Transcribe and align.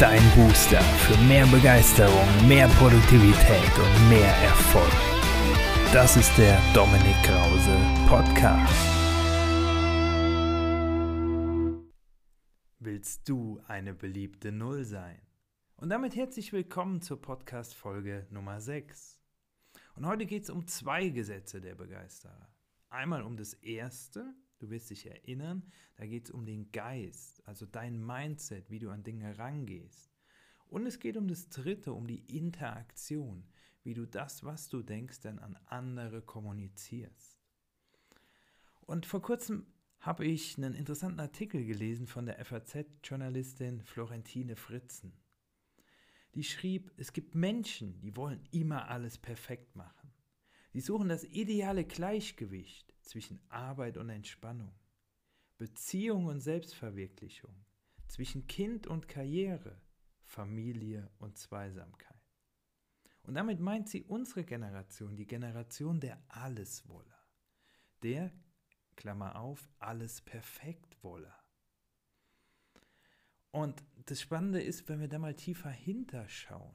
dein 0.00 0.22
Booster 0.34 0.80
für 0.80 1.16
mehr 1.24 1.46
Begeisterung, 1.48 2.48
mehr 2.48 2.66
Produktivität 2.68 3.72
und 3.76 4.08
mehr 4.08 4.34
Erfolg. 4.44 4.90
Das 5.92 6.16
ist 6.16 6.34
der 6.38 6.58
Dominik 6.72 7.16
Krause 7.22 7.76
Podcast. 8.08 8.74
Willst 12.78 13.28
du 13.28 13.60
eine 13.68 13.92
beliebte 13.92 14.50
Null 14.52 14.86
sein? 14.86 15.20
Und 15.76 15.90
damit 15.90 16.16
herzlich 16.16 16.50
willkommen 16.54 17.02
zur 17.02 17.20
Podcast-Folge 17.20 18.26
Nummer 18.30 18.58
6. 18.58 19.20
Und 19.96 20.06
heute 20.06 20.24
geht 20.24 20.44
es 20.44 20.50
um 20.50 20.66
zwei 20.66 21.10
Gesetze 21.10 21.60
der 21.60 21.74
Begeisterer. 21.74 22.48
Einmal 22.88 23.22
um 23.22 23.36
das 23.36 23.52
erste, 23.52 24.32
Du 24.60 24.68
wirst 24.68 24.90
dich 24.90 25.06
erinnern, 25.06 25.62
da 25.96 26.06
geht 26.06 26.26
es 26.26 26.30
um 26.30 26.44
den 26.44 26.70
Geist, 26.70 27.42
also 27.46 27.64
dein 27.66 28.04
Mindset, 28.04 28.70
wie 28.70 28.78
du 28.78 28.90
an 28.90 29.02
Dinge 29.02 29.24
herangehst. 29.24 30.12
Und 30.68 30.86
es 30.86 31.00
geht 31.00 31.16
um 31.16 31.26
das 31.26 31.48
Dritte, 31.48 31.92
um 31.92 32.06
die 32.06 32.20
Interaktion, 32.36 33.48
wie 33.82 33.94
du 33.94 34.06
das, 34.06 34.44
was 34.44 34.68
du 34.68 34.82
denkst, 34.82 35.20
dann 35.20 35.38
an 35.38 35.58
andere 35.66 36.22
kommunizierst. 36.22 37.40
Und 38.82 39.06
vor 39.06 39.22
kurzem 39.22 39.66
habe 40.00 40.24
ich 40.24 40.56
einen 40.56 40.74
interessanten 40.74 41.20
Artikel 41.20 41.64
gelesen 41.64 42.06
von 42.06 42.26
der 42.26 42.44
FAZ-Journalistin 42.44 43.82
Florentine 43.82 44.56
Fritzen. 44.56 45.12
Die 46.34 46.44
schrieb, 46.44 46.92
es 46.96 47.12
gibt 47.12 47.34
Menschen, 47.34 48.00
die 48.00 48.16
wollen 48.16 48.46
immer 48.50 48.88
alles 48.88 49.18
perfekt 49.18 49.74
machen. 49.74 49.99
Sie 50.72 50.80
suchen 50.80 51.08
das 51.08 51.24
ideale 51.24 51.84
Gleichgewicht 51.84 52.94
zwischen 53.02 53.40
Arbeit 53.48 53.96
und 53.96 54.08
Entspannung, 54.08 54.72
Beziehung 55.58 56.26
und 56.26 56.40
Selbstverwirklichung, 56.40 57.54
zwischen 58.06 58.46
Kind 58.46 58.86
und 58.86 59.08
Karriere, 59.08 59.80
Familie 60.22 61.10
und 61.18 61.36
Zweisamkeit. 61.36 62.10
Und 63.22 63.34
damit 63.34 63.60
meint 63.60 63.88
sie 63.88 64.02
unsere 64.04 64.44
Generation, 64.44 65.16
die 65.16 65.26
Generation 65.26 66.00
der 66.00 66.22
Alleswoller, 66.28 67.26
der, 68.02 68.32
Klammer 68.96 69.36
auf, 69.36 69.68
alles 69.78 70.20
perfekt 70.20 71.02
woller. 71.02 71.36
Und 73.50 73.82
das 74.06 74.20
Spannende 74.20 74.62
ist, 74.62 74.88
wenn 74.88 75.00
wir 75.00 75.08
da 75.08 75.18
mal 75.18 75.34
tiefer 75.34 75.70
hinterschauen, 75.70 76.74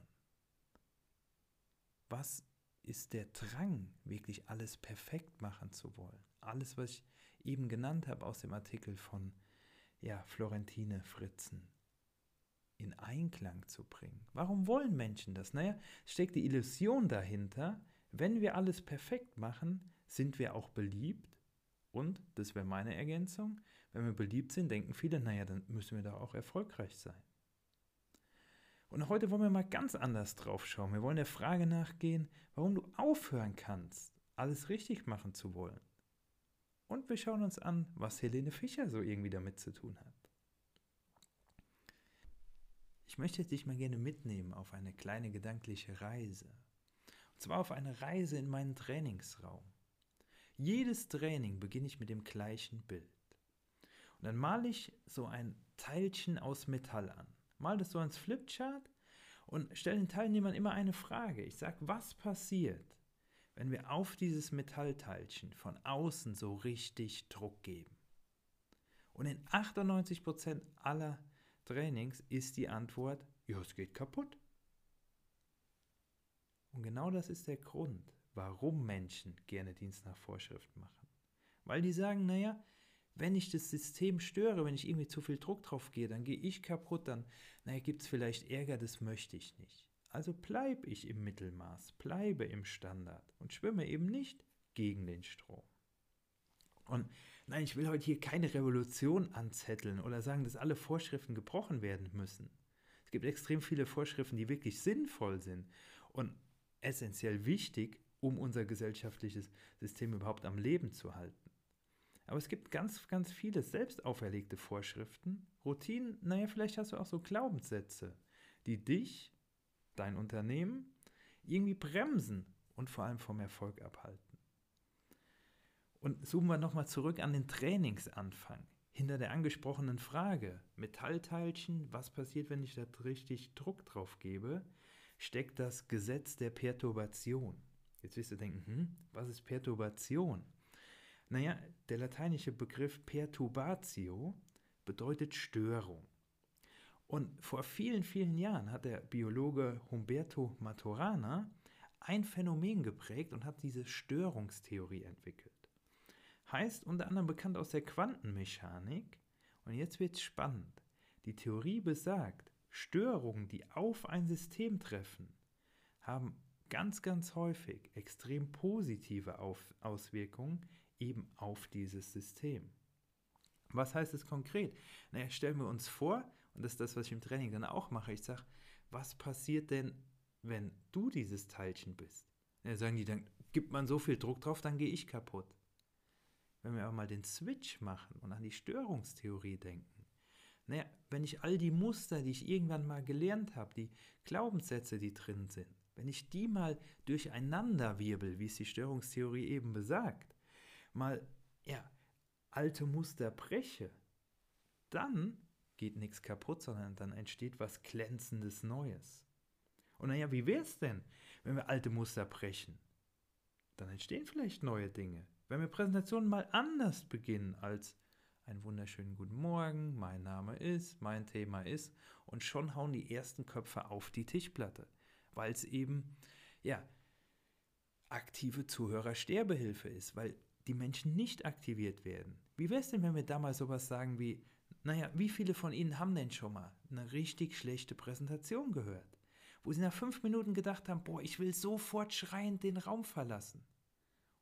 was 2.08 2.45
ist 2.86 3.12
der 3.12 3.26
Drang, 3.26 3.88
wirklich 4.04 4.48
alles 4.48 4.76
perfekt 4.76 5.42
machen 5.42 5.70
zu 5.70 5.96
wollen. 5.96 6.24
Alles, 6.40 6.78
was 6.78 6.90
ich 6.90 7.04
eben 7.44 7.68
genannt 7.68 8.08
habe 8.08 8.24
aus 8.24 8.40
dem 8.40 8.52
Artikel 8.52 8.96
von 8.96 9.32
ja, 10.00 10.22
Florentine 10.24 11.02
Fritzen, 11.02 11.68
in 12.78 12.92
Einklang 12.94 13.66
zu 13.66 13.84
bringen. 13.84 14.26
Warum 14.32 14.66
wollen 14.66 14.96
Menschen 14.96 15.34
das? 15.34 15.52
Naja, 15.52 15.78
steckt 16.04 16.36
die 16.36 16.44
Illusion 16.44 17.08
dahinter, 17.08 17.80
wenn 18.12 18.40
wir 18.40 18.54
alles 18.54 18.80
perfekt 18.80 19.36
machen, 19.36 19.92
sind 20.06 20.38
wir 20.38 20.54
auch 20.54 20.68
beliebt. 20.68 21.40
Und, 21.90 22.22
das 22.34 22.54
wäre 22.54 22.64
meine 22.64 22.94
Ergänzung, 22.94 23.60
wenn 23.92 24.04
wir 24.04 24.12
beliebt 24.12 24.52
sind, 24.52 24.70
denken 24.70 24.92
viele, 24.92 25.20
naja, 25.20 25.44
dann 25.44 25.64
müssen 25.68 25.96
wir 25.96 26.02
da 26.02 26.14
auch 26.14 26.34
erfolgreich 26.34 26.94
sein. 26.96 27.20
Und 28.96 29.10
heute 29.10 29.30
wollen 29.30 29.42
wir 29.42 29.50
mal 29.50 29.62
ganz 29.62 29.94
anders 29.94 30.36
drauf 30.36 30.64
schauen. 30.64 30.94
Wir 30.94 31.02
wollen 31.02 31.16
der 31.16 31.26
Frage 31.26 31.66
nachgehen, 31.66 32.30
warum 32.54 32.74
du 32.74 32.82
aufhören 32.96 33.54
kannst, 33.54 34.18
alles 34.36 34.70
richtig 34.70 35.06
machen 35.06 35.34
zu 35.34 35.54
wollen. 35.54 35.82
Und 36.86 37.06
wir 37.10 37.18
schauen 37.18 37.42
uns 37.42 37.58
an, 37.58 37.86
was 37.94 38.22
Helene 38.22 38.50
Fischer 38.50 38.88
so 38.88 39.02
irgendwie 39.02 39.28
damit 39.28 39.58
zu 39.58 39.70
tun 39.70 40.00
hat. 40.00 40.30
Ich 43.06 43.18
möchte 43.18 43.44
dich 43.44 43.66
mal 43.66 43.76
gerne 43.76 43.98
mitnehmen 43.98 44.54
auf 44.54 44.72
eine 44.72 44.94
kleine 44.94 45.30
gedankliche 45.30 46.00
Reise. 46.00 46.46
Und 46.46 47.40
zwar 47.42 47.58
auf 47.58 47.72
eine 47.72 48.00
Reise 48.00 48.38
in 48.38 48.48
meinen 48.48 48.76
Trainingsraum. 48.76 49.74
Jedes 50.56 51.08
Training 51.08 51.60
beginne 51.60 51.86
ich 51.86 52.00
mit 52.00 52.08
dem 52.08 52.24
gleichen 52.24 52.80
Bild. 52.80 53.12
Und 54.16 54.24
dann 54.24 54.36
male 54.36 54.68
ich 54.68 54.90
so 55.04 55.26
ein 55.26 55.54
Teilchen 55.76 56.38
aus 56.38 56.66
Metall 56.66 57.10
an. 57.10 57.35
Mal 57.58 57.78
das 57.78 57.90
so 57.90 58.00
ins 58.00 58.16
Flipchart 58.16 58.90
und 59.46 59.76
stelle 59.76 59.98
den 59.98 60.08
Teilnehmern 60.08 60.54
immer 60.54 60.72
eine 60.72 60.92
Frage. 60.92 61.42
Ich 61.42 61.56
sage, 61.56 61.76
was 61.80 62.14
passiert, 62.14 62.96
wenn 63.54 63.70
wir 63.70 63.90
auf 63.90 64.16
dieses 64.16 64.52
Metallteilchen 64.52 65.52
von 65.52 65.78
außen 65.84 66.34
so 66.34 66.54
richtig 66.54 67.28
Druck 67.28 67.62
geben? 67.62 67.96
Und 69.12 69.26
in 69.26 69.42
98% 69.46 70.60
aller 70.76 71.18
Trainings 71.64 72.22
ist 72.28 72.56
die 72.58 72.68
Antwort, 72.68 73.24
ja, 73.46 73.58
es 73.60 73.74
geht 73.74 73.94
kaputt. 73.94 74.38
Und 76.72 76.82
genau 76.82 77.10
das 77.10 77.30
ist 77.30 77.48
der 77.48 77.56
Grund, 77.56 78.12
warum 78.34 78.84
Menschen 78.84 79.34
gerne 79.46 79.72
Dienst 79.72 80.04
nach 80.04 80.18
Vorschrift 80.18 80.76
machen. 80.76 81.08
Weil 81.64 81.80
die 81.80 81.92
sagen, 81.92 82.26
naja, 82.26 82.62
wenn 83.16 83.34
ich 83.34 83.50
das 83.50 83.70
System 83.70 84.20
störe, 84.20 84.64
wenn 84.64 84.74
ich 84.74 84.86
irgendwie 84.86 85.08
zu 85.08 85.22
viel 85.22 85.38
Druck 85.38 85.62
drauf 85.62 85.90
gehe, 85.90 86.06
dann 86.06 86.24
gehe 86.24 86.36
ich 86.36 86.62
kaputt, 86.62 87.08
dann 87.08 87.24
naja, 87.64 87.80
gibt 87.80 88.02
es 88.02 88.08
vielleicht 88.08 88.50
Ärger, 88.50 88.76
das 88.76 89.00
möchte 89.00 89.36
ich 89.36 89.58
nicht. 89.58 89.86
Also 90.10 90.32
bleibe 90.32 90.86
ich 90.86 91.08
im 91.08 91.24
Mittelmaß, 91.24 91.92
bleibe 91.92 92.44
im 92.44 92.64
Standard 92.64 93.34
und 93.38 93.52
schwimme 93.52 93.86
eben 93.86 94.06
nicht 94.06 94.44
gegen 94.74 95.06
den 95.06 95.22
Strom. 95.22 95.62
Und 96.84 97.08
nein, 97.46 97.64
ich 97.64 97.76
will 97.76 97.88
heute 97.88 98.04
hier 98.04 98.20
keine 98.20 98.52
Revolution 98.52 99.32
anzetteln 99.32 99.98
oder 99.98 100.22
sagen, 100.22 100.44
dass 100.44 100.56
alle 100.56 100.76
Vorschriften 100.76 101.34
gebrochen 101.34 101.82
werden 101.82 102.10
müssen. 102.12 102.50
Es 103.04 103.10
gibt 103.10 103.24
extrem 103.24 103.60
viele 103.60 103.86
Vorschriften, 103.86 104.36
die 104.36 104.48
wirklich 104.48 104.80
sinnvoll 104.80 105.40
sind 105.40 105.68
und 106.12 106.34
essentiell 106.80 107.44
wichtig, 107.44 108.00
um 108.20 108.38
unser 108.38 108.64
gesellschaftliches 108.64 109.52
System 109.80 110.12
überhaupt 110.12 110.44
am 110.44 110.58
Leben 110.58 110.92
zu 110.92 111.14
halten. 111.14 111.50
Aber 112.26 112.38
es 112.38 112.48
gibt 112.48 112.70
ganz, 112.70 113.06
ganz 113.08 113.32
viele 113.32 113.62
selbst 113.62 114.04
auferlegte 114.04 114.56
Vorschriften, 114.56 115.46
Routinen, 115.64 116.18
naja, 116.22 116.48
vielleicht 116.48 116.78
hast 116.78 116.92
du 116.92 116.96
auch 116.96 117.06
so 117.06 117.20
Glaubenssätze, 117.20 118.16
die 118.66 118.82
dich, 118.82 119.32
dein 119.94 120.16
Unternehmen, 120.16 120.92
irgendwie 121.44 121.74
bremsen 121.74 122.46
und 122.74 122.90
vor 122.90 123.04
allem 123.04 123.18
vom 123.18 123.40
Erfolg 123.40 123.80
abhalten. 123.82 124.38
Und 126.00 126.26
zoomen 126.26 126.48
wir 126.48 126.58
nochmal 126.58 126.86
zurück 126.86 127.20
an 127.20 127.32
den 127.32 127.48
Trainingsanfang. 127.48 128.66
Hinter 128.92 129.18
der 129.18 129.30
angesprochenen 129.30 129.98
Frage, 129.98 130.62
Metallteilchen, 130.76 131.92
was 131.92 132.10
passiert, 132.10 132.48
wenn 132.48 132.62
ich 132.62 132.74
da 132.74 132.86
richtig 133.04 133.54
Druck 133.54 133.84
drauf 133.84 134.18
gebe, 134.18 134.64
steckt 135.18 135.58
das 135.58 135.88
Gesetz 135.88 136.36
der 136.36 136.50
Perturbation. 136.50 137.60
Jetzt 138.02 138.16
wirst 138.16 138.30
du 138.30 138.36
denken, 138.36 138.64
hm, 138.66 138.96
was 139.12 139.28
ist 139.28 139.42
Perturbation? 139.42 140.44
Naja, 141.28 141.58
der 141.88 141.98
lateinische 141.98 142.52
Begriff 142.52 143.04
perturbatio 143.04 144.34
bedeutet 144.84 145.34
Störung. 145.34 146.06
Und 147.08 147.40
vor 147.40 147.62
vielen, 147.62 148.02
vielen 148.02 148.36
Jahren 148.36 148.70
hat 148.70 148.84
der 148.84 149.00
Biologe 149.00 149.80
Humberto 149.90 150.56
Maturana 150.60 151.50
ein 152.00 152.24
Phänomen 152.24 152.82
geprägt 152.82 153.32
und 153.32 153.44
hat 153.44 153.62
diese 153.62 153.84
Störungstheorie 153.84 155.02
entwickelt. 155.02 155.52
Heißt 156.50 156.84
unter 156.84 157.08
anderem 157.08 157.26
bekannt 157.26 157.56
aus 157.56 157.70
der 157.70 157.84
Quantenmechanik. 157.84 159.20
Und 159.64 159.74
jetzt 159.74 159.98
wird 159.98 160.14
es 160.14 160.22
spannend. 160.22 160.84
Die 161.24 161.34
Theorie 161.34 161.80
besagt, 161.80 162.52
Störungen, 162.70 163.48
die 163.48 163.68
auf 163.72 164.08
ein 164.08 164.28
System 164.28 164.78
treffen, 164.78 165.32
haben 166.00 166.36
ganz, 166.68 167.02
ganz 167.02 167.34
häufig 167.34 167.90
extrem 167.94 168.52
positive 168.52 169.40
Auswirkungen 169.80 170.64
eben 170.98 171.30
auf 171.36 171.68
dieses 171.68 172.12
System. 172.12 172.70
Was 173.72 173.94
heißt 173.94 174.14
es 174.14 174.26
konkret? 174.26 174.76
Naja, 175.10 175.28
stellen 175.30 175.58
wir 175.58 175.68
uns 175.68 175.88
vor, 175.88 176.24
und 176.54 176.62
das 176.62 176.72
ist 176.72 176.80
das, 176.80 176.96
was 176.96 177.06
ich 177.06 177.12
im 177.12 177.20
Training 177.20 177.52
dann 177.52 177.64
auch 177.64 177.90
mache, 177.90 178.12
ich 178.12 178.22
sage, 178.22 178.44
was 178.90 179.14
passiert 179.14 179.70
denn, 179.70 179.94
wenn 180.42 180.72
du 180.92 181.10
dieses 181.10 181.48
Teilchen 181.48 181.96
bist? 181.96 182.26
Ja, 182.64 182.76
sagen 182.76 182.96
die, 182.96 183.04
dann 183.04 183.28
gibt 183.52 183.72
man 183.72 183.86
so 183.86 183.98
viel 183.98 184.16
Druck 184.16 184.40
drauf, 184.40 184.60
dann 184.60 184.78
gehe 184.78 184.90
ich 184.90 185.06
kaputt. 185.06 185.54
Wenn 186.62 186.76
wir 186.76 186.84
aber 186.84 186.92
mal 186.92 187.06
den 187.06 187.24
Switch 187.24 187.80
machen 187.80 188.16
und 188.20 188.32
an 188.32 188.42
die 188.42 188.52
Störungstheorie 188.52 189.56
denken, 189.56 190.04
naja, 190.66 190.84
wenn 191.10 191.22
ich 191.22 191.42
all 191.42 191.58
die 191.58 191.70
Muster, 191.70 192.22
die 192.22 192.30
ich 192.30 192.48
irgendwann 192.48 192.86
mal 192.86 193.04
gelernt 193.04 193.54
habe, 193.54 193.72
die 193.74 193.90
Glaubenssätze, 194.24 194.98
die 194.98 195.14
drin 195.14 195.48
sind, 195.48 195.72
wenn 195.94 196.08
ich 196.08 196.28
die 196.28 196.48
mal 196.48 196.78
durcheinander 197.04 197.98
wirbel, 197.98 198.38
wie 198.38 198.46
es 198.46 198.56
die 198.56 198.64
Störungstheorie 198.64 199.46
eben 199.46 199.72
besagt, 199.72 200.35
mal 200.96 201.26
ja, 201.64 201.84
alte 202.50 202.86
Muster 202.86 203.30
breche, 203.30 203.90
dann 204.90 205.36
geht 205.76 205.96
nichts 205.96 206.22
kaputt, 206.22 206.62
sondern 206.62 206.96
dann 206.96 207.12
entsteht 207.12 207.60
was 207.60 207.82
Glänzendes 207.82 208.62
Neues. 208.62 209.22
Und 209.98 210.08
naja, 210.08 210.30
wie 210.30 210.46
wäre 210.46 210.62
es 210.62 210.78
denn, 210.78 211.04
wenn 211.44 211.56
wir 211.56 211.68
alte 211.68 211.90
Muster 211.90 212.24
brechen? 212.24 212.78
Dann 213.76 213.90
entstehen 213.90 214.26
vielleicht 214.26 214.62
neue 214.62 214.88
Dinge. 214.88 215.26
Wenn 215.48 215.60
wir 215.60 215.68
Präsentationen 215.68 216.28
mal 216.28 216.48
anders 216.52 217.04
beginnen 217.04 217.54
als 217.56 217.96
einen 218.46 218.64
wunderschönen 218.64 219.16
guten 219.16 219.36
Morgen, 219.36 219.94
mein 219.96 220.22
Name 220.22 220.56
ist, 220.56 221.02
mein 221.02 221.26
Thema 221.26 221.62
ist 221.62 221.94
und 222.24 222.42
schon 222.42 222.74
hauen 222.74 222.92
die 222.92 223.12
ersten 223.14 223.44
Köpfe 223.44 223.90
auf 223.90 224.10
die 224.10 224.24
Tischplatte, 224.24 224.88
weil 225.32 225.52
es 225.52 225.64
eben, 225.64 226.16
ja, 226.62 226.86
aktive 228.08 228.66
Zuhörersterbehilfe 228.66 229.88
ist, 229.88 230.14
weil 230.14 230.36
die 230.66 230.74
Menschen 230.74 231.14
nicht 231.14 231.46
aktiviert 231.46 232.04
werden. 232.04 232.38
Wie 232.56 232.70
wäre 232.70 232.80
es 232.80 232.90
denn, 232.90 233.02
wenn 233.02 233.14
wir 233.14 233.24
da 233.24 233.38
mal 233.38 233.54
sowas 233.54 233.86
sagen 233.86 234.18
wie, 234.18 234.44
naja, 234.82 235.10
wie 235.14 235.28
viele 235.28 235.54
von 235.54 235.72
Ihnen 235.72 235.98
haben 235.98 236.14
denn 236.14 236.30
schon 236.30 236.52
mal 236.52 236.72
eine 236.90 237.10
richtig 237.12 237.58
schlechte 237.58 237.94
Präsentation 237.94 238.72
gehört? 238.72 239.18
Wo 239.62 239.72
Sie 239.72 239.80
nach 239.80 239.92
fünf 239.92 240.22
Minuten 240.22 240.54
gedacht 240.54 240.88
haben, 240.88 241.02
boah, 241.02 241.20
ich 241.20 241.40
will 241.40 241.52
sofort 241.52 242.14
schreiend 242.14 242.62
den 242.62 242.76
Raum 242.76 243.04
verlassen. 243.04 243.66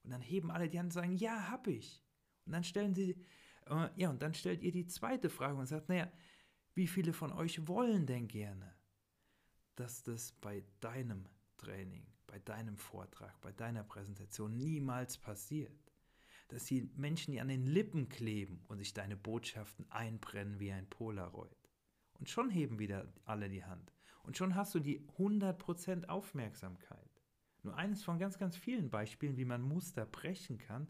Und 0.02 0.10
dann 0.10 0.20
heben 0.20 0.50
alle 0.50 0.68
die 0.68 0.78
Hand 0.78 0.88
und 0.88 0.92
sagen, 0.92 1.16
ja, 1.16 1.48
hab 1.48 1.66
ich. 1.66 2.04
Und 2.44 2.52
dann 2.52 2.62
stellen 2.62 2.94
sie, 2.94 3.16
äh, 3.66 3.88
ja, 3.96 4.10
und 4.10 4.20
dann 4.20 4.34
stellt 4.34 4.62
ihr 4.62 4.72
die 4.72 4.86
zweite 4.86 5.30
Frage 5.30 5.58
und 5.58 5.66
sagt, 5.66 5.88
naja, 5.88 6.12
wie 6.74 6.86
viele 6.86 7.12
von 7.12 7.32
euch 7.32 7.66
wollen 7.66 8.06
denn 8.06 8.28
gerne, 8.28 8.74
dass 9.76 10.02
das 10.02 10.32
bei 10.32 10.62
deinem 10.80 11.26
Training, 11.56 12.06
bei 12.26 12.38
deinem 12.38 12.76
Vortrag, 12.76 13.40
bei 13.40 13.52
deiner 13.52 13.84
Präsentation 13.84 14.58
niemals 14.58 15.16
passiert? 15.16 15.83
Dass 16.48 16.64
die 16.64 16.90
Menschen 16.96 17.32
die 17.32 17.40
an 17.40 17.48
den 17.48 17.66
Lippen 17.66 18.08
kleben 18.08 18.62
und 18.68 18.78
sich 18.78 18.94
deine 18.94 19.16
Botschaften 19.16 19.90
einbrennen 19.90 20.60
wie 20.60 20.72
ein 20.72 20.88
Polaroid. 20.88 21.56
Und 22.18 22.28
schon 22.28 22.50
heben 22.50 22.78
wieder 22.78 23.12
alle 23.24 23.48
die 23.48 23.64
Hand. 23.64 23.92
Und 24.22 24.36
schon 24.36 24.54
hast 24.54 24.74
du 24.74 24.80
die 24.80 25.00
100% 25.18 26.06
Aufmerksamkeit. 26.06 27.10
Nur 27.62 27.76
eines 27.76 28.02
von 28.02 28.18
ganz, 28.18 28.38
ganz 28.38 28.56
vielen 28.56 28.90
Beispielen, 28.90 29.36
wie 29.36 29.44
man 29.44 29.62
Muster 29.62 30.06
brechen 30.06 30.58
kann, 30.58 30.88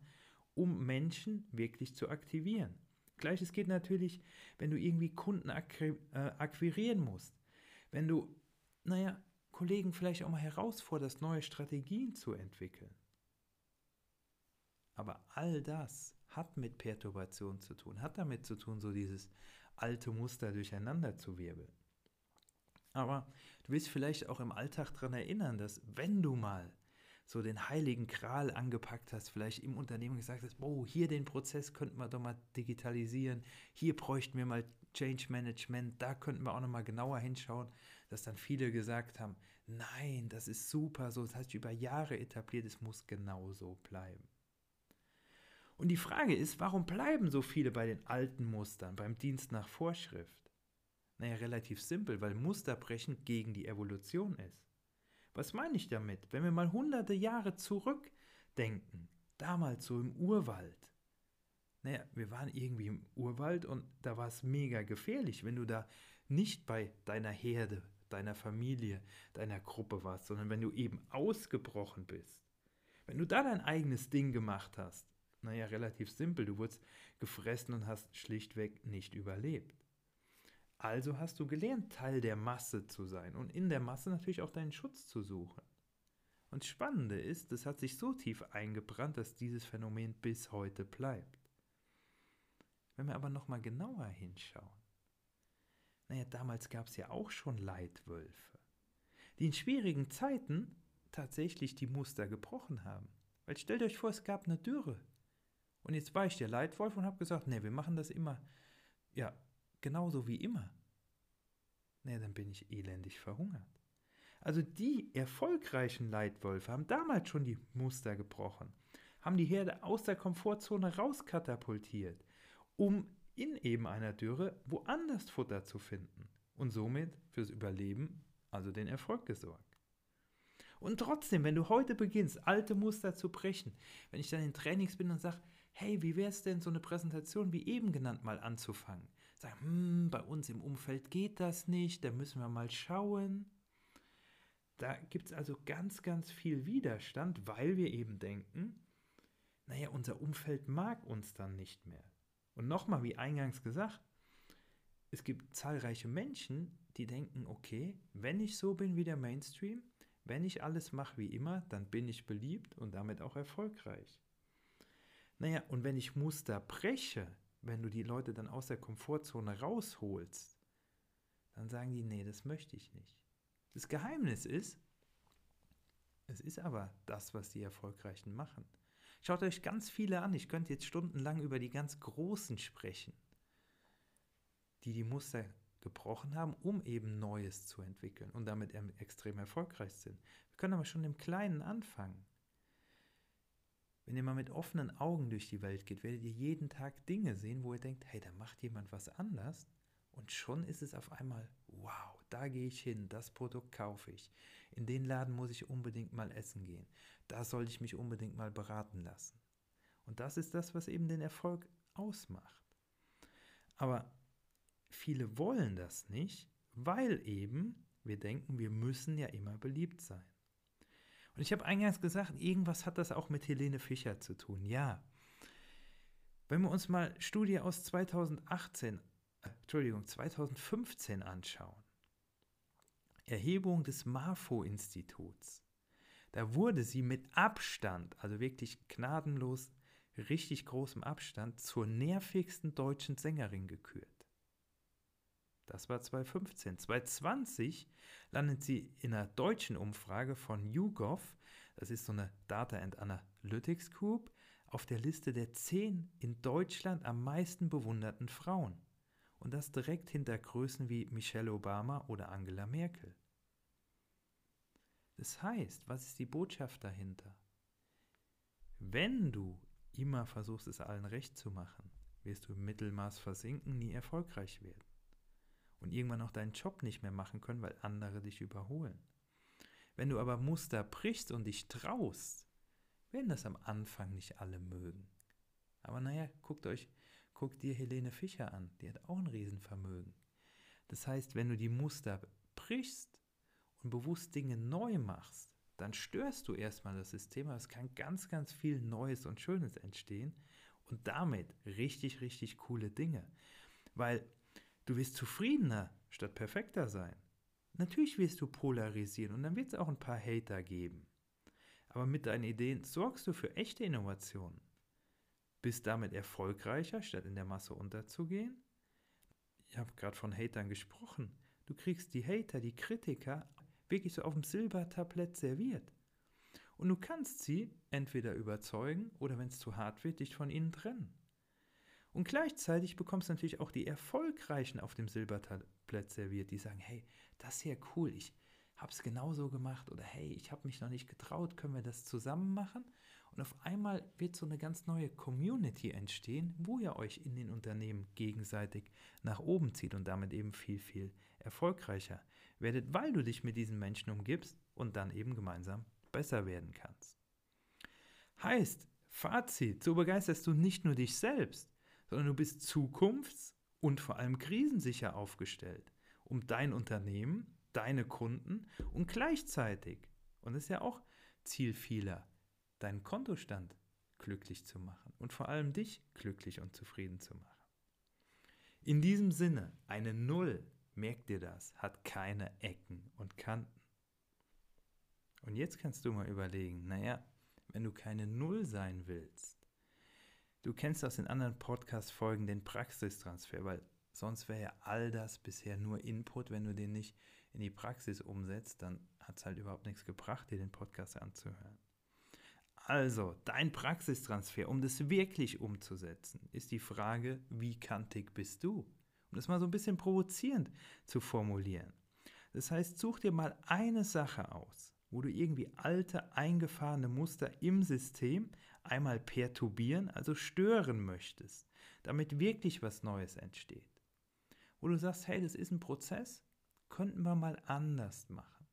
um 0.54 0.84
Menschen 0.84 1.46
wirklich 1.52 1.94
zu 1.94 2.08
aktivieren. 2.08 2.74
Gleiches 3.16 3.52
geht 3.52 3.68
natürlich, 3.68 4.20
wenn 4.58 4.70
du 4.70 4.78
irgendwie 4.78 5.14
Kunden 5.14 5.48
äh, 5.48 5.94
akquirieren 6.12 6.98
musst. 6.98 7.38
Wenn 7.90 8.08
du, 8.08 8.34
naja, 8.84 9.22
Kollegen 9.52 9.92
vielleicht 9.92 10.24
auch 10.24 10.30
mal 10.30 10.40
herausforderst, 10.40 11.22
neue 11.22 11.42
Strategien 11.42 12.14
zu 12.14 12.32
entwickeln. 12.32 12.92
Aber 14.94 15.25
all 15.31 15.62
das 15.62 16.14
hat 16.29 16.56
mit 16.56 16.79
Perturbation 16.79 17.61
zu 17.61 17.75
tun, 17.75 18.00
hat 18.00 18.19
damit 18.19 18.44
zu 18.44 18.56
tun, 18.56 18.81
so 18.81 18.93
dieses 18.93 19.29
alte 19.76 20.11
Muster 20.11 20.52
durcheinander 20.52 21.17
zu 21.17 21.38
wirbeln. 21.38 21.73
Aber 22.93 23.26
du 23.64 23.73
willst 23.73 23.88
vielleicht 23.88 24.29
auch 24.29 24.41
im 24.41 24.52
Alltag 24.52 24.93
daran 24.93 25.14
erinnern, 25.14 25.58
dass 25.58 25.81
wenn 25.85 26.23
du 26.23 26.37
mal 26.37 26.73
so 27.26 27.43
den 27.43 27.69
heiligen 27.69 28.06
Kral 28.06 28.50
angepackt 28.50 29.12
hast, 29.12 29.31
vielleicht 29.31 29.61
im 29.61 29.76
Unternehmen 29.76 30.17
gesagt 30.17 30.43
hast, 30.43 30.61
oh, 30.61 30.85
hier 30.87 31.08
den 31.08 31.25
Prozess 31.25 31.73
könnten 31.73 31.97
wir 31.99 32.08
doch 32.08 32.20
mal 32.20 32.37
digitalisieren, 32.56 33.43
hier 33.73 33.97
bräuchten 33.97 34.38
wir 34.38 34.47
mal 34.47 34.64
Change 34.93 35.26
Management, 35.31 36.00
da 36.00 36.14
könnten 36.14 36.44
wir 36.44 36.55
auch 36.55 36.61
noch 36.61 36.69
mal 36.69 36.85
genauer 36.85 37.19
hinschauen, 37.19 37.69
dass 38.11 38.23
dann 38.23 38.37
viele 38.37 38.70
gesagt 38.70 39.19
haben, 39.19 39.37
nein, 39.67 40.29
das 40.29 40.47
ist 40.47 40.70
super, 40.70 41.11
so, 41.11 41.23
das 41.23 41.35
heißt 41.35 41.55
über 41.55 41.70
Jahre 41.70 42.19
etabliert, 42.19 42.67
es 42.67 42.81
muss 42.81 43.06
genau 43.06 43.52
so 43.52 43.75
bleiben. 43.82 44.23
Und 45.76 45.88
die 45.88 45.97
Frage 45.97 46.35
ist, 46.35 46.61
warum 46.61 46.87
bleiben 46.87 47.31
so 47.31 47.43
viele 47.43 47.71
bei 47.71 47.87
den 47.87 48.06
alten 48.06 48.44
Mustern, 48.44 48.97
beim 48.97 49.19
Dienst 49.19 49.53
nach 49.53 49.69
Vorschrift? 49.69 50.50
Naja, 51.19 51.37
relativ 51.37 51.81
simpel, 51.81 52.21
weil 52.21 52.35
Musterbrechen 52.35 53.25
gegen 53.25 53.55
die 53.55 53.67
Evolution 53.67 54.37
ist. 54.37 54.65
Was 55.35 55.53
meine 55.53 55.76
ich 55.76 55.88
damit? 55.88 56.29
Wenn 56.31 56.44
wir 56.44 56.53
mal 56.53 56.73
hunderte 56.73 57.15
Jahre 57.15 57.56
zurückdenken, 57.56 59.09
damals 59.37 59.87
so 59.87 60.00
im 60.00 60.12
Urwald. 60.17 60.88
Naja, 61.82 62.05
wir 62.15 62.31
waren 62.31 62.49
irgendwie 62.49 62.87
im 62.87 63.06
Urwald 63.15 63.65
und 63.65 63.85
da 64.03 64.17
war 64.17 64.29
es 64.29 64.43
mega 64.43 64.82
gefährlich, 64.82 65.44
wenn 65.44 65.56
du 65.56 65.65
da 65.65 65.88
nicht 66.29 66.67
bei 66.67 66.93
deiner 67.05 67.31
Herde, 67.31 67.82
deiner 68.09 68.35
Familie, 68.35 69.03
deiner 69.35 69.61
Gruppe 69.61 70.03
warst, 70.05 70.29
sondern 70.29 70.49
wenn 70.50 70.61
du 70.61 70.71
eben 70.73 71.06
ausgebrochen 71.11 72.06
bist. 72.06 72.41
Wenn 73.06 73.19
du 73.19 73.26
da 73.26 73.43
dein 73.43 73.61
eigenes 73.61 74.09
Ding 74.09 74.32
gemacht 74.32 74.79
hast, 74.79 75.13
naja, 75.44 75.67
relativ 75.67 76.11
simpel. 76.11 76.44
Du 76.44 76.58
wurdest 76.58 76.85
gefressen 77.19 77.75
und 77.75 77.87
hast 77.87 78.17
schlichtweg 78.17 78.85
nicht 78.87 79.14
überlebt. 79.14 79.85
Also 80.79 81.19
hast 81.19 81.41
du 81.41 81.46
gelernt, 81.46 81.93
Teil 81.93 82.20
der 82.20 82.37
Masse 82.37 82.87
zu 82.87 83.05
sein 83.05 83.37
und 83.37 83.52
in 83.52 83.69
der 83.69 83.81
Masse 83.81 84.11
natürlich 84.11 84.43
auch 84.43 84.50
deinen 84.50 84.73
Schutz 84.73 85.06
zu 85.06 85.23
suchen. 85.23 85.62
Und 86.50 86.62
das 86.62 86.69
Spannende 86.69 87.19
ist, 87.19 87.52
es 87.52 87.67
hat 87.67 87.79
sich 87.79 87.99
so 87.99 88.12
tief 88.12 88.43
eingebrannt, 88.52 89.17
dass 89.17 89.35
dieses 89.35 89.64
Phänomen 89.64 90.14
bis 90.14 90.52
heute 90.52 90.85
bleibt. 90.85 91.50
Wenn 92.97 93.06
wir 93.06 93.14
aber 93.14 93.31
nochmal 93.31 93.61
genauer 93.61 94.06
hinschauen, 94.06 94.69
naja, 96.08 96.25
damals 96.26 96.69
gab 96.69 96.87
es 96.87 96.97
ja 96.97 97.11
auch 97.11 97.31
schon 97.31 97.56
Leitwölfe, 97.58 98.58
die 99.38 99.47
in 99.47 99.52
schwierigen 99.52 100.11
Zeiten 100.11 100.76
tatsächlich 101.11 101.75
die 101.75 101.87
Muster 101.87 102.26
gebrochen 102.26 102.85
haben. 102.85 103.08
Weil 103.47 103.56
stellt 103.56 103.82
euch 103.82 103.99
vor, 103.99 104.11
es 104.11 104.25
gab 104.25 104.47
eine 104.47 104.58
Dürre. 104.58 105.00
Und 105.84 105.94
jetzt 105.94 106.14
war 106.14 106.26
ich 106.26 106.36
der 106.36 106.48
Leitwolf 106.48 106.96
und 106.96 107.04
habe 107.04 107.19
gesagt, 107.19 107.46
nee, 107.46 107.62
wir 107.62 107.70
machen 107.70 107.94
das 107.94 108.10
immer, 108.10 108.40
ja, 109.12 109.32
genauso 109.81 110.26
wie 110.26 110.36
immer. 110.36 110.70
Nee, 112.02 112.19
dann 112.19 112.34
bin 112.34 112.50
ich 112.50 112.70
elendig 112.72 113.20
verhungert. 113.20 113.66
Also 114.40 114.60
die 114.60 115.14
erfolgreichen 115.14 116.10
Leitwölfe 116.10 116.72
haben 116.72 116.86
damals 116.86 117.28
schon 117.28 117.44
die 117.44 117.58
Muster 117.72 118.16
gebrochen, 118.16 118.72
haben 119.22 119.36
die 119.36 119.46
Herde 119.46 119.82
aus 119.82 120.02
der 120.02 120.16
Komfortzone 120.16 120.96
rauskatapultiert, 120.96 122.25
um 122.76 123.06
in 123.37 123.56
eben 123.56 123.87
einer 123.87 124.12
Dürre 124.12 124.60
woanders 124.66 125.30
Futter 125.30 125.64
zu 125.64 125.78
finden 125.78 126.28
und 126.56 126.70
somit 126.70 127.16
fürs 127.30 127.50
Überleben, 127.50 128.22
also 128.50 128.70
den 128.70 128.87
Erfolg 128.87 129.26
gesorgt. 129.26 129.78
Und 130.78 131.00
trotzdem, 131.00 131.44
wenn 131.44 131.54
du 131.54 131.69
heute 131.70 131.94
beginnst, 131.94 132.46
alte 132.46 132.75
Muster 132.75 133.14
zu 133.14 133.30
brechen, 133.30 133.72
wenn 134.10 134.20
ich 134.20 134.28
dann 134.28 134.42
in 134.42 134.52
Trainings 134.52 134.96
bin 134.96 135.10
und 135.10 135.20
sage, 135.20 135.40
hey, 135.76 136.00
wie 136.03 136.15
wäre 136.17 136.29
es 136.29 136.43
denn, 136.43 136.61
so 136.61 136.71
eine 136.71 136.81
Präsentation 136.81 137.53
wie 137.53 137.67
eben 137.67 137.93
genannt 137.93 138.25
mal 138.25 138.38
anzufangen? 138.38 139.09
Sagen, 139.35 139.61
hm, 139.61 140.11
bei 140.11 140.23
uns 140.23 140.49
im 140.49 140.62
Umfeld 140.62 141.11
geht 141.11 141.41
das 141.41 141.69
nicht, 141.69 142.05
da 142.05 142.12
müssen 142.12 142.41
wir 142.41 142.49
mal 142.49 142.71
schauen. 142.71 143.50
Da 144.79 144.97
gibt 145.11 145.26
es 145.26 145.32
also 145.32 145.56
ganz, 145.67 146.03
ganz 146.03 146.31
viel 146.31 146.65
Widerstand, 146.65 147.47
weil 147.47 147.76
wir 147.76 147.93
eben 147.93 148.19
denken, 148.19 148.81
naja, 149.67 149.88
unser 149.91 150.21
Umfeld 150.21 150.69
mag 150.69 151.05
uns 151.05 151.35
dann 151.35 151.56
nicht 151.56 151.87
mehr. 151.87 152.05
Und 152.55 152.69
nochmal, 152.69 153.03
wie 153.03 153.19
eingangs 153.19 153.62
gesagt, 153.62 154.00
es 155.11 155.25
gibt 155.25 155.55
zahlreiche 155.55 156.09
Menschen, 156.09 156.79
die 156.97 157.06
denken, 157.06 157.47
okay, 157.47 157.99
wenn 158.12 158.40
ich 158.40 158.57
so 158.59 158.75
bin 158.75 158.97
wie 158.97 159.04
der 159.04 159.16
Mainstream, 159.16 159.83
wenn 160.25 160.45
ich 160.45 160.62
alles 160.62 160.93
mache 160.93 161.16
wie 161.16 161.35
immer, 161.35 161.62
dann 161.69 161.90
bin 161.90 162.09
ich 162.09 162.26
beliebt 162.26 162.76
und 162.78 162.95
damit 162.95 163.21
auch 163.21 163.35
erfolgreich. 163.37 164.21
Naja, 165.44 165.62
und 165.68 165.84
wenn 165.84 165.98
ich 165.98 166.16
Muster 166.16 166.58
breche, 166.58 167.30
wenn 167.60 167.82
du 167.82 167.90
die 167.90 168.02
Leute 168.02 168.32
dann 168.32 168.48
aus 168.48 168.68
der 168.68 168.78
Komfortzone 168.78 169.60
rausholst, 169.60 170.58
dann 171.52 171.68
sagen 171.68 171.92
die, 171.92 172.02
nee, 172.02 172.24
das 172.24 172.46
möchte 172.46 172.76
ich 172.76 172.94
nicht. 172.94 173.14
Das 173.74 173.86
Geheimnis 173.86 174.46
ist, 174.46 174.80
es 176.28 176.40
ist 176.40 176.58
aber 176.60 176.94
das, 177.04 177.34
was 177.34 177.50
die 177.50 177.62
Erfolgreichen 177.62 178.34
machen. 178.34 178.64
Schaut 179.20 179.42
euch 179.42 179.60
ganz 179.60 179.90
viele 179.90 180.22
an. 180.22 180.32
Ich 180.32 180.48
könnte 180.48 180.72
jetzt 180.72 180.86
stundenlang 180.86 181.42
über 181.42 181.58
die 181.58 181.68
ganz 181.68 182.00
Großen 182.00 182.56
sprechen, 182.56 183.12
die 184.84 184.94
die 184.94 185.04
Muster 185.04 185.44
gebrochen 185.82 186.36
haben, 186.36 186.54
um 186.62 186.82
eben 186.84 187.18
Neues 187.18 187.66
zu 187.66 187.82
entwickeln 187.82 188.30
und 188.30 188.46
damit 188.46 188.72
extrem 188.96 189.38
erfolgreich 189.38 189.92
sind. 189.92 190.18
Wir 190.22 190.56
können 190.56 190.72
aber 190.72 190.86
schon 190.86 191.04
im 191.04 191.18
Kleinen 191.18 191.60
anfangen. 191.60 192.24
Wenn 194.06 194.16
ihr 194.16 194.23
mal 194.23 194.34
mit 194.34 194.50
offenen 194.50 194.90
Augen 194.99 195.30
durch 195.30 195.49
die 195.49 195.62
Welt 195.62 195.87
geht, 195.87 196.02
werdet 196.02 196.23
ihr 196.23 196.30
jeden 196.30 196.68
Tag 196.68 197.06
Dinge 197.06 197.37
sehen, 197.37 197.62
wo 197.62 197.73
ihr 197.73 197.80
denkt, 197.80 198.04
hey, 198.06 198.20
da 198.20 198.30
macht 198.32 198.62
jemand 198.62 198.92
was 198.92 199.08
anders. 199.08 199.66
Und 200.12 200.30
schon 200.30 200.64
ist 200.64 200.82
es 200.82 200.94
auf 200.94 201.11
einmal, 201.12 201.49
wow, 201.68 202.23
da 202.30 202.49
gehe 202.49 202.66
ich 202.66 202.80
hin, 202.80 203.08
das 203.08 203.30
Produkt 203.30 203.73
kaufe 203.73 204.12
ich. 204.12 204.30
In 204.73 204.87
den 204.87 205.04
Laden 205.04 205.34
muss 205.34 205.50
ich 205.50 205.68
unbedingt 205.68 206.12
mal 206.12 206.30
essen 206.32 206.66
gehen. 206.66 206.87
Da 207.26 207.44
sollte 207.44 207.70
ich 207.70 207.80
mich 207.80 207.94
unbedingt 207.94 208.37
mal 208.37 208.50
beraten 208.50 209.02
lassen. 209.02 209.40
Und 210.04 210.20
das 210.20 210.37
ist 210.37 210.54
das, 210.54 210.75
was 210.75 210.88
eben 210.88 211.08
den 211.08 211.20
Erfolg 211.20 211.66
ausmacht. 211.94 212.62
Aber 213.76 214.12
viele 214.88 215.38
wollen 215.38 215.76
das 215.76 216.08
nicht, 216.08 216.50
weil 216.73 217.26
eben 217.26 217.87
wir 218.04 218.18
denken, 218.18 218.58
wir 218.58 218.70
müssen 218.70 219.16
ja 219.16 219.28
immer 219.28 219.56
beliebt 219.56 220.00
sein. 220.00 220.25
Und 221.37 221.43
ich 221.43 221.53
habe 221.53 221.64
eingangs 221.64 222.00
gesagt, 222.00 222.41
irgendwas 222.41 222.87
hat 222.87 222.99
das 222.99 223.11
auch 223.12 223.29
mit 223.29 223.49
Helene 223.49 223.79
Fischer 223.79 224.21
zu 224.21 224.35
tun. 224.35 224.64
Ja. 224.64 225.03
Wenn 226.49 226.62
wir 226.62 226.71
uns 226.71 226.88
mal 226.88 227.14
Studie 227.19 227.59
aus 227.59 227.83
2018, 227.85 229.00
äh, 229.43 229.49
Entschuldigung, 229.62 230.07
2015 230.07 231.23
anschauen, 231.23 231.83
Erhebung 233.26 233.83
des 233.83 234.05
MAFO-Instituts, 234.05 235.64
da 236.33 236.55
wurde 236.55 236.85
sie 236.85 237.03
mit 237.03 237.26
Abstand, 237.37 238.17
also 238.19 238.38
wirklich 238.38 238.87
gnadenlos, 238.88 239.73
richtig 240.17 240.67
großem 240.67 241.03
Abstand 241.03 241.59
zur 241.59 241.87
nervigsten 241.87 242.75
deutschen 242.75 243.17
Sängerin 243.17 243.67
gekürt. 243.67 244.13
Das 245.66 245.88
war 245.88 246.00
2015. 246.00 246.78
2020 246.78 247.88
landet 248.30 248.62
sie 248.62 248.94
in 249.00 249.14
einer 249.14 249.26
deutschen 249.26 249.76
Umfrage 249.76 250.37
von 250.37 250.66
YouGov, 250.66 251.37
das 251.76 251.90
ist 251.90 252.04
so 252.04 252.12
eine 252.12 252.33
Data 252.47 252.78
and 252.78 252.99
Analytics 252.99 253.90
Group, 253.90 254.30
auf 254.66 254.87
der 254.87 254.99
Liste 254.99 255.33
der 255.33 255.52
zehn 255.52 256.12
in 256.18 256.40
Deutschland 256.42 257.04
am 257.04 257.23
meisten 257.23 257.71
bewunderten 257.71 258.28
Frauen. 258.28 258.80
Und 259.38 259.52
das 259.52 259.73
direkt 259.73 260.11
hinter 260.11 260.38
Größen 260.38 260.88
wie 260.88 261.06
Michelle 261.06 261.52
Obama 261.52 262.04
oder 262.09 262.30
Angela 262.30 262.66
Merkel. 262.66 263.14
Das 265.16 265.42
heißt, 265.42 265.87
was 265.87 266.06
ist 266.09 266.18
die 266.18 266.26
Botschaft 266.26 266.83
dahinter? 266.83 267.37
Wenn 268.78 269.33
du 269.33 269.61
immer 269.92 270.26
versuchst, 270.26 270.66
es 270.66 270.80
allen 270.80 271.04
recht 271.04 271.37
zu 271.38 271.50
machen, 271.50 271.90
wirst 272.23 272.49
du 272.49 272.52
im 272.52 272.64
Mittelmaß 272.64 273.18
versinken, 273.18 273.78
nie 273.78 273.92
erfolgreich 273.92 274.61
werden. 274.62 274.93
Und 275.85 275.93
irgendwann 275.93 276.23
auch 276.23 276.31
deinen 276.31 276.53
Job 276.53 276.83
nicht 276.83 277.03
mehr 277.03 277.12
machen 277.12 277.43
können, 277.43 277.61
weil 277.61 277.76
andere 277.83 278.23
dich 278.23 278.41
überholen. 278.41 278.99
Wenn 279.97 280.09
du 280.09 280.19
aber 280.19 280.38
Muster 280.38 280.83
brichst 280.83 281.31
und 281.31 281.45
dich 281.45 281.69
traust, 281.69 282.47
werden 283.11 283.29
das 283.29 283.45
am 283.45 283.59
Anfang 283.64 284.14
nicht 284.14 284.41
alle 284.41 284.59
mögen. 284.59 285.07
Aber 285.83 286.00
naja, 286.00 286.26
guckt 286.41 286.67
euch, 286.67 286.88
guckt 287.35 287.62
dir 287.62 287.75
Helene 287.75 288.11
Fischer 288.11 288.55
an, 288.55 288.71
die 288.81 288.88
hat 288.88 289.05
auch 289.05 289.19
ein 289.19 289.26
Riesenvermögen. 289.26 290.14
Das 290.88 291.07
heißt, 291.07 291.35
wenn 291.35 291.50
du 291.50 291.57
die 291.59 291.69
Muster 291.69 292.23
brichst 292.57 293.21
und 293.83 293.91
bewusst 293.91 294.35
Dinge 294.35 294.57
neu 294.57 294.97
machst, 294.97 295.53
dann 295.76 295.93
störst 295.93 296.49
du 296.49 296.55
erstmal 296.55 296.97
das 296.97 297.11
System, 297.11 297.49
aber 297.49 297.57
es 297.57 297.69
kann 297.69 297.95
ganz, 297.95 298.31
ganz 298.31 298.55
viel 298.55 298.81
Neues 298.81 299.26
und 299.26 299.38
Schönes 299.38 299.76
entstehen 299.76 300.35
und 300.87 301.07
damit 301.07 301.55
richtig, 301.67 302.23
richtig 302.23 302.57
coole 302.57 302.91
Dinge. 302.91 303.26
Weil 303.95 304.26
du 304.87 304.97
wirst 304.97 305.17
zufriedener 305.17 305.91
statt 306.09 306.35
perfekter 306.35 306.88
sein. 306.88 307.14
Natürlich 307.75 308.19
wirst 308.19 308.41
du 308.41 308.47
polarisieren 308.47 309.35
und 309.35 309.43
dann 309.43 309.57
wird 309.57 309.69
es 309.69 309.75
auch 309.75 309.88
ein 309.88 309.99
paar 309.99 310.19
Hater 310.19 310.62
geben. 310.62 311.07
Aber 311.88 312.07
mit 312.07 312.26
deinen 312.26 312.45
Ideen 312.45 312.85
sorgst 312.85 313.26
du 313.26 313.33
für 313.33 313.57
echte 313.57 313.85
Innovationen. 313.85 314.61
Bist 315.62 315.87
damit 315.87 316.12
erfolgreicher, 316.12 317.03
statt 317.03 317.25
in 317.25 317.35
der 317.35 317.45
Masse 317.45 317.75
unterzugehen? 317.75 318.62
Ich 319.71 319.79
habe 319.79 319.93
gerade 319.95 320.17
von 320.17 320.37
Hatern 320.37 320.69
gesprochen. 320.69 321.35
Du 321.67 321.75
kriegst 321.75 322.14
die 322.14 322.25
Hater, 322.25 322.61
die 322.61 322.76
Kritiker 322.76 323.49
wirklich 323.88 324.14
so 324.14 324.23
auf 324.23 324.35
dem 324.35 324.45
Silbertablett 324.45 325.37
serviert. 325.37 325.93
Und 326.76 326.88
du 326.88 326.97
kannst 326.97 327.45
sie 327.45 327.71
entweder 327.91 328.35
überzeugen 328.35 329.11
oder, 329.19 329.38
wenn 329.38 329.49
es 329.49 329.59
zu 329.59 329.76
hart 329.76 330.05
wird, 330.05 330.21
dich 330.21 330.35
von 330.35 330.50
ihnen 330.50 330.73
trennen. 330.73 331.12
Und 332.14 332.28
gleichzeitig 332.28 332.94
bekommst 332.94 333.28
du 333.28 333.33
natürlich 333.33 333.59
auch 333.59 333.73
die 333.73 333.88
Erfolgreichen 333.88 334.78
auf 334.78 334.94
dem 334.94 335.09
Silbertablett 335.09 336.11
serviert, 336.11 336.52
die 336.52 336.59
sagen, 336.59 336.78
hey, 336.78 337.04
das 337.38 337.56
ist 337.56 337.64
ja 337.64 337.75
cool, 337.97 338.14
ich 338.14 338.33
habe 338.76 338.92
es 338.92 339.02
genauso 339.02 339.50
gemacht 339.50 339.90
oder 339.90 340.04
hey, 340.04 340.33
ich 340.33 340.52
habe 340.52 340.62
mich 340.64 340.80
noch 340.80 340.88
nicht 340.88 341.09
getraut, 341.09 341.56
können 341.56 341.75
wir 341.75 341.83
das 341.83 342.04
zusammen 342.04 342.54
machen? 342.54 342.85
Und 343.33 343.42
auf 343.42 343.56
einmal 343.64 344.09
wird 344.16 344.37
so 344.37 344.47
eine 344.47 344.59
ganz 344.59 344.87
neue 344.87 345.09
Community 345.09 345.90
entstehen, 345.90 346.54
wo 346.59 346.78
ihr 346.78 346.94
euch 346.94 347.21
in 347.25 347.35
den 347.35 347.50
Unternehmen 347.50 348.06
gegenseitig 348.14 348.92
nach 349.25 349.40
oben 349.40 349.75
zieht 349.75 349.97
und 349.97 350.06
damit 350.06 350.33
eben 350.33 350.52
viel, 350.52 350.78
viel 350.78 351.12
erfolgreicher 351.40 352.23
werdet, 352.61 352.94
weil 352.94 353.12
du 353.12 353.25
dich 353.25 353.42
mit 353.42 353.56
diesen 353.56 353.80
Menschen 353.80 354.11
umgibst 354.11 354.56
und 354.75 354.97
dann 354.97 355.11
eben 355.11 355.35
gemeinsam 355.35 355.85
besser 356.12 356.47
werden 356.47 356.71
kannst. 356.71 357.18
Heißt, 358.40 358.87
Fazit, 359.09 359.83
so 359.83 359.97
begeisterst 359.97 360.47
du 360.47 360.52
nicht 360.52 360.85
nur 360.85 360.94
dich 360.94 361.16
selbst, 361.16 361.74
sondern 362.14 362.28
du 362.28 362.35
bist 362.35 362.62
zukunfts- 362.62 363.54
und 363.80 364.00
vor 364.00 364.21
allem 364.21 364.38
krisensicher 364.38 365.16
aufgestellt, 365.16 365.92
um 366.23 366.47
dein 366.47 366.73
Unternehmen, 366.73 367.59
deine 367.73 368.04
Kunden 368.04 368.68
und 368.92 369.09
gleichzeitig, 369.09 370.09
und 370.42 370.52
das 370.52 370.62
ist 370.62 370.68
ja 370.68 370.80
auch 370.80 371.02
Ziel 371.42 371.75
vieler, 371.75 372.25
deinen 372.78 373.02
Kontostand 373.02 373.76
glücklich 374.18 374.64
zu 374.64 374.78
machen 374.78 375.12
und 375.18 375.33
vor 375.33 375.49
allem 375.49 375.73
dich 375.73 376.04
glücklich 376.14 376.61
und 376.61 376.73
zufrieden 376.73 377.18
zu 377.18 377.35
machen. 377.35 377.68
In 378.85 379.02
diesem 379.02 379.33
Sinne, 379.33 379.73
eine 379.88 380.14
Null 380.14 380.64
merk 380.94 381.26
dir 381.26 381.40
das, 381.40 381.75
hat 381.75 382.04
keine 382.04 382.52
Ecken 382.61 383.11
und 383.16 383.37
Kanten. 383.37 383.80
Und 385.42 385.56
jetzt 385.56 385.80
kannst 385.80 386.04
du 386.04 386.12
mal 386.12 386.28
überlegen, 386.28 386.87
naja, 386.87 387.26
wenn 387.73 387.83
du 387.83 387.90
keine 387.90 388.28
Null 388.28 388.64
sein 388.64 389.09
willst, 389.09 389.63
du 390.64 390.73
kennst 390.73 391.04
aus 391.04 391.16
den 391.16 391.26
anderen 391.26 391.59
Podcast-Folgen 391.59 392.47
den 392.47 392.64
Praxistransfer, 392.64 393.64
weil 393.64 393.83
sonst 394.12 394.49
wäre 394.49 394.62
ja 394.62 394.73
all 394.80 395.11
das 395.11 395.38
bisher 395.38 395.76
nur 395.76 396.02
Input, 396.02 396.50
wenn 396.50 396.64
du 396.64 396.75
den 396.75 396.92
nicht 396.92 397.16
in 397.52 397.61
die 397.61 397.71
Praxis 397.71 398.21
umsetzt, 398.21 398.83
dann 398.83 398.99
hat 399.21 399.37
es 399.37 399.47
halt 399.47 399.59
überhaupt 399.59 399.87
nichts 399.87 400.04
gebracht, 400.04 400.50
dir 400.50 400.59
den 400.59 400.73
Podcast 400.73 401.21
anzuhören. 401.21 401.78
Also, 402.76 403.37
dein 403.44 403.73
Praxistransfer, 403.73 404.68
um 404.68 404.80
das 404.80 405.09
wirklich 405.09 405.61
umzusetzen, 405.61 406.49
ist 406.52 406.71
die 406.71 406.78
Frage, 406.78 407.40
wie 407.49 407.78
kantig 407.78 408.35
bist 408.35 408.64
du? 408.64 408.80
Um 408.80 409.37
das 409.37 409.49
mal 409.49 409.61
so 409.61 409.66
ein 409.66 409.71
bisschen 409.71 409.97
provozierend 409.97 410.71
zu 411.04 411.21
formulieren. 411.21 411.92
Das 412.52 412.71
heißt, 412.71 412.99
such 412.99 413.21
dir 413.21 413.33
mal 413.33 413.56
eine 413.66 414.04
Sache 414.04 414.52
aus, 414.52 414.94
wo 415.11 415.21
du 415.21 415.28
irgendwie 415.28 415.71
alte, 415.76 416.37
eingefahrene 416.37 417.09
Muster 417.09 417.62
im 417.62 417.83
System 417.83 418.50
einmal 418.85 419.19
perturbieren, 419.19 420.11
also 420.11 420.35
stören 420.35 421.00
möchtest, 421.00 421.69
damit 422.03 422.38
wirklich 422.38 422.83
was 422.83 423.03
Neues 423.03 423.37
entsteht. 423.37 424.00
Wo 424.81 424.88
du 424.88 424.97
sagst, 424.97 425.26
hey, 425.29 425.41
das 425.41 425.55
ist 425.55 425.73
ein 425.73 425.81
Prozess, 425.81 426.45
könnten 426.88 427.23
wir 427.23 427.35
mal 427.35 427.61
anders 427.67 428.29
machen. 428.29 428.67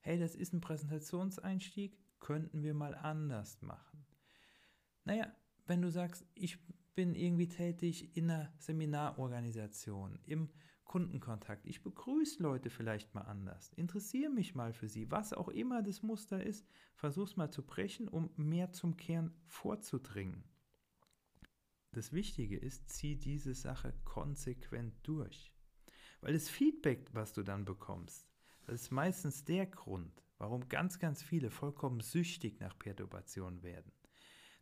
Hey, 0.00 0.18
das 0.18 0.34
ist 0.34 0.52
ein 0.52 0.60
Präsentationseinstieg, 0.60 1.98
könnten 2.20 2.62
wir 2.62 2.74
mal 2.74 2.94
anders 2.94 3.60
machen. 3.62 4.06
Naja, 5.04 5.34
wenn 5.66 5.82
du 5.82 5.90
sagst, 5.90 6.24
ich 6.34 6.58
bin 6.94 7.14
irgendwie 7.14 7.48
tätig 7.48 8.16
in 8.16 8.30
einer 8.30 8.52
Seminarorganisation, 8.58 10.18
im 10.24 10.50
Kundenkontakt. 10.90 11.66
Ich 11.66 11.84
begrüße 11.84 12.42
Leute 12.42 12.68
vielleicht 12.68 13.14
mal 13.14 13.20
anders. 13.20 13.72
Interessiere 13.76 14.28
mich 14.28 14.56
mal 14.56 14.72
für 14.72 14.88
sie. 14.88 15.08
Was 15.08 15.32
auch 15.32 15.46
immer 15.46 15.84
das 15.84 16.02
Muster 16.02 16.42
ist, 16.42 16.66
versuch's 16.96 17.36
mal 17.36 17.48
zu 17.48 17.62
brechen, 17.62 18.08
um 18.08 18.28
mehr 18.34 18.72
zum 18.72 18.96
Kern 18.96 19.32
vorzudringen. 19.46 20.42
Das 21.92 22.12
Wichtige 22.12 22.56
ist, 22.56 22.88
zieh 22.88 23.14
diese 23.14 23.54
Sache 23.54 23.94
konsequent 24.04 24.92
durch. 25.04 25.52
Weil 26.22 26.32
das 26.32 26.48
Feedback, 26.48 27.08
was 27.12 27.34
du 27.34 27.44
dann 27.44 27.64
bekommst, 27.64 28.28
das 28.66 28.82
ist 28.82 28.90
meistens 28.90 29.44
der 29.44 29.66
Grund, 29.66 30.24
warum 30.38 30.68
ganz, 30.68 30.98
ganz 30.98 31.22
viele 31.22 31.52
vollkommen 31.52 32.00
süchtig 32.00 32.58
nach 32.58 32.76
Perturbation 32.76 33.62
werden. 33.62 33.92